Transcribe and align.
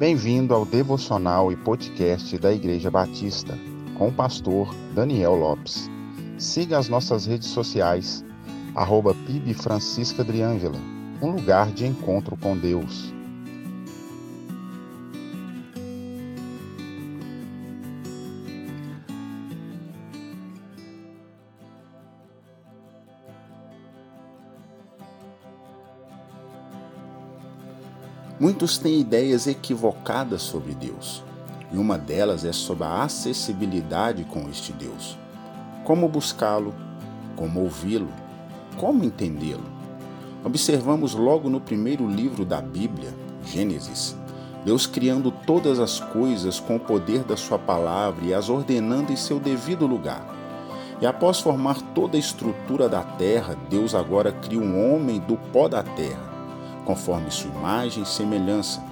Bem-vindo 0.00 0.54
ao 0.54 0.64
devocional 0.64 1.52
e 1.52 1.56
podcast 1.56 2.38
da 2.38 2.50
Igreja 2.50 2.90
Batista, 2.90 3.54
com 3.98 4.08
o 4.08 4.12
pastor 4.12 4.74
Daniel 4.94 5.34
Lopes. 5.34 5.90
Siga 6.38 6.78
as 6.78 6.88
nossas 6.88 7.26
redes 7.26 7.48
sociais, 7.48 8.24
arroba 8.74 9.14
um 11.20 11.32
lugar 11.32 11.70
de 11.72 11.84
encontro 11.86 12.34
com 12.34 12.56
Deus. 12.56 13.12
Muitos 28.40 28.78
têm 28.78 28.98
ideias 28.98 29.46
equivocadas 29.46 30.40
sobre 30.40 30.74
Deus, 30.74 31.22
e 31.70 31.76
uma 31.76 31.98
delas 31.98 32.42
é 32.42 32.52
sobre 32.52 32.84
a 32.84 33.02
acessibilidade 33.02 34.24
com 34.24 34.48
este 34.48 34.72
Deus. 34.72 35.18
Como 35.84 36.08
buscá-lo, 36.08 36.74
como 37.36 37.60
ouvi-lo, 37.60 38.08
como 38.78 39.04
entendê-lo. 39.04 39.66
Observamos 40.42 41.12
logo 41.12 41.50
no 41.50 41.60
primeiro 41.60 42.08
livro 42.08 42.46
da 42.46 42.62
Bíblia, 42.62 43.14
Gênesis, 43.44 44.16
Deus 44.64 44.86
criando 44.86 45.30
todas 45.30 45.78
as 45.78 46.00
coisas 46.00 46.58
com 46.58 46.76
o 46.76 46.80
poder 46.80 47.22
da 47.24 47.36
Sua 47.36 47.58
palavra 47.58 48.24
e 48.24 48.32
as 48.32 48.48
ordenando 48.48 49.12
em 49.12 49.16
seu 49.16 49.38
devido 49.38 49.86
lugar. 49.86 50.24
E 50.98 51.04
após 51.04 51.40
formar 51.40 51.78
toda 51.94 52.16
a 52.16 52.20
estrutura 52.20 52.88
da 52.88 53.02
terra, 53.02 53.54
Deus 53.68 53.94
agora 53.94 54.32
cria 54.32 54.60
um 54.60 54.94
homem 54.94 55.20
do 55.20 55.36
pó 55.52 55.68
da 55.68 55.82
terra 55.82 56.29
conforme 56.90 57.30
sua 57.30 57.52
imagem 57.52 58.02
e 58.02 58.06
semelhança, 58.06 58.82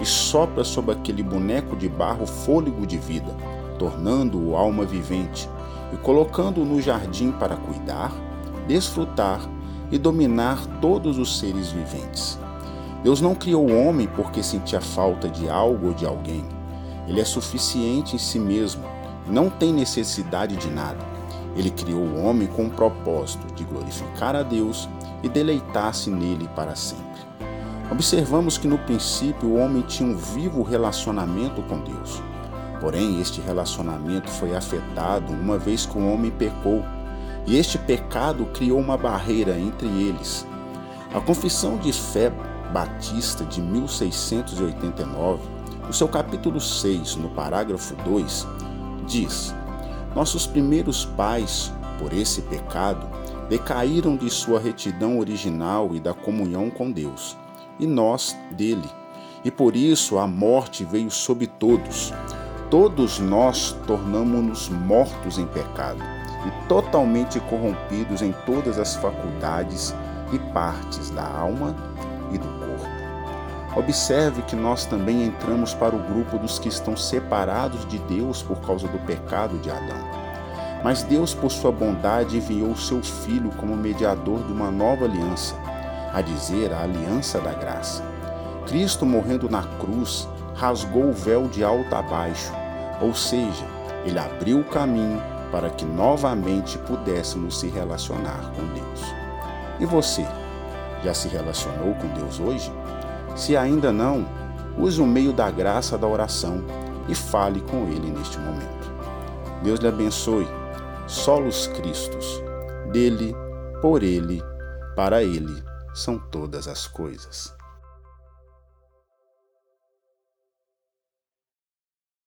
e 0.00 0.06
sopra 0.06 0.62
sobre 0.62 0.92
aquele 0.92 1.24
boneco 1.24 1.74
de 1.74 1.88
barro 1.88 2.24
fôlego 2.24 2.86
de 2.86 2.96
vida, 2.96 3.34
tornando-o 3.76 4.54
alma 4.54 4.84
vivente, 4.84 5.50
e 5.92 5.96
colocando-o 5.96 6.64
no 6.64 6.80
jardim 6.80 7.32
para 7.32 7.56
cuidar, 7.56 8.12
desfrutar 8.68 9.40
e 9.90 9.98
dominar 9.98 10.64
todos 10.80 11.18
os 11.18 11.36
seres 11.40 11.72
viventes. 11.72 12.38
Deus 13.02 13.20
não 13.20 13.34
criou 13.34 13.68
o 13.68 13.86
homem 13.86 14.06
porque 14.06 14.40
sentia 14.40 14.80
falta 14.80 15.28
de 15.28 15.48
algo 15.48 15.88
ou 15.88 15.94
de 15.94 16.06
alguém. 16.06 16.44
Ele 17.08 17.20
é 17.20 17.24
suficiente 17.24 18.14
em 18.14 18.18
si 18.20 18.38
mesmo, 18.38 18.84
não 19.26 19.50
tem 19.50 19.72
necessidade 19.72 20.54
de 20.54 20.68
nada. 20.68 21.04
Ele 21.56 21.70
criou 21.70 22.02
o 22.02 22.24
homem 22.24 22.46
com 22.46 22.66
o 22.66 22.70
propósito 22.70 23.52
de 23.54 23.64
glorificar 23.64 24.36
a 24.36 24.44
Deus 24.44 24.88
e 25.24 25.28
deleitar-se 25.28 26.08
nele 26.08 26.48
para 26.54 26.76
sempre. 26.76 27.08
Observamos 27.90 28.58
que 28.58 28.68
no 28.68 28.76
princípio 28.76 29.48
o 29.48 29.56
homem 29.56 29.80
tinha 29.80 30.06
um 30.06 30.14
vivo 30.14 30.62
relacionamento 30.62 31.62
com 31.62 31.80
Deus. 31.80 32.22
Porém, 32.82 33.18
este 33.18 33.40
relacionamento 33.40 34.28
foi 34.30 34.54
afetado 34.54 35.32
uma 35.32 35.56
vez 35.56 35.86
que 35.86 35.96
o 35.96 36.06
homem 36.06 36.30
pecou, 36.30 36.84
e 37.46 37.56
este 37.56 37.78
pecado 37.78 38.44
criou 38.52 38.78
uma 38.78 38.98
barreira 38.98 39.58
entre 39.58 39.86
eles. 39.86 40.46
A 41.14 41.20
Confissão 41.20 41.78
de 41.78 41.90
Fé 41.90 42.30
Batista 42.74 43.42
de 43.46 43.62
1689, 43.62 45.42
no 45.86 45.92
seu 45.92 46.08
capítulo 46.08 46.60
6, 46.60 47.16
no 47.16 47.30
parágrafo 47.30 47.96
2, 48.04 48.46
diz: 49.06 49.54
Nossos 50.14 50.46
primeiros 50.46 51.06
pais, 51.06 51.72
por 51.98 52.12
esse 52.12 52.42
pecado, 52.42 53.08
decaíram 53.48 54.14
de 54.14 54.28
sua 54.28 54.60
retidão 54.60 55.18
original 55.18 55.94
e 55.94 56.00
da 56.00 56.12
comunhão 56.12 56.68
com 56.68 56.92
Deus 56.92 57.34
e 57.78 57.86
nós 57.86 58.36
dele. 58.52 58.88
E 59.44 59.50
por 59.50 59.76
isso 59.76 60.18
a 60.18 60.26
morte 60.26 60.84
veio 60.84 61.10
sobre 61.10 61.46
todos. 61.46 62.12
Todos 62.70 63.18
nós 63.18 63.76
tornamos-nos 63.86 64.68
mortos 64.68 65.38
em 65.38 65.46
pecado 65.46 66.02
e 66.46 66.68
totalmente 66.68 67.40
corrompidos 67.40 68.20
em 68.20 68.32
todas 68.44 68.78
as 68.78 68.96
faculdades 68.96 69.94
e 70.32 70.38
partes 70.52 71.10
da 71.10 71.26
alma 71.26 71.74
e 72.32 72.38
do 72.38 72.48
corpo. 72.58 72.98
Observe 73.76 74.42
que 74.42 74.56
nós 74.56 74.84
também 74.84 75.24
entramos 75.24 75.72
para 75.72 75.94
o 75.94 76.02
grupo 76.02 76.38
dos 76.38 76.58
que 76.58 76.68
estão 76.68 76.96
separados 76.96 77.86
de 77.86 77.98
Deus 78.00 78.42
por 78.42 78.60
causa 78.60 78.88
do 78.88 78.98
pecado 79.00 79.56
de 79.58 79.70
Adão. 79.70 80.18
Mas 80.82 81.02
Deus, 81.02 81.34
por 81.34 81.50
sua 81.50 81.72
bondade, 81.72 82.36
enviou 82.36 82.76
seu 82.76 83.02
Filho 83.02 83.50
como 83.56 83.76
mediador 83.76 84.42
de 84.44 84.52
uma 84.52 84.70
nova 84.70 85.04
aliança 85.04 85.54
a 86.12 86.20
dizer, 86.20 86.72
a 86.72 86.82
aliança 86.82 87.40
da 87.40 87.52
graça. 87.52 88.02
Cristo 88.66 89.06
morrendo 89.06 89.48
na 89.48 89.62
cruz 89.78 90.28
rasgou 90.54 91.04
o 91.04 91.12
véu 91.12 91.48
de 91.48 91.62
alto 91.62 91.94
a 91.94 92.02
baixo, 92.02 92.52
ou 93.00 93.14
seja, 93.14 93.64
ele 94.04 94.18
abriu 94.18 94.60
o 94.60 94.64
caminho 94.64 95.22
para 95.50 95.70
que 95.70 95.84
novamente 95.84 96.76
pudéssemos 96.78 97.60
se 97.60 97.68
relacionar 97.68 98.52
com 98.54 98.66
Deus. 98.74 99.14
E 99.80 99.86
você, 99.86 100.26
já 101.02 101.14
se 101.14 101.28
relacionou 101.28 101.94
com 101.94 102.08
Deus 102.08 102.40
hoje? 102.40 102.72
Se 103.36 103.56
ainda 103.56 103.92
não, 103.92 104.26
use 104.76 105.00
o 105.00 105.06
meio 105.06 105.32
da 105.32 105.50
graça 105.50 105.96
da 105.96 106.06
oração 106.06 106.64
e 107.08 107.14
fale 107.14 107.60
com 107.60 107.84
Ele 107.84 108.10
neste 108.10 108.38
momento. 108.38 108.92
Deus 109.62 109.80
lhe 109.80 109.88
abençoe. 109.88 110.46
Solos 111.06 111.68
Cristos, 111.68 112.42
dele, 112.92 113.34
por 113.80 114.02
Ele, 114.02 114.42
para 114.94 115.22
Ele 115.22 115.68
são 115.98 116.18
todas 116.18 116.68
as 116.68 116.86
coisas. 116.86 117.57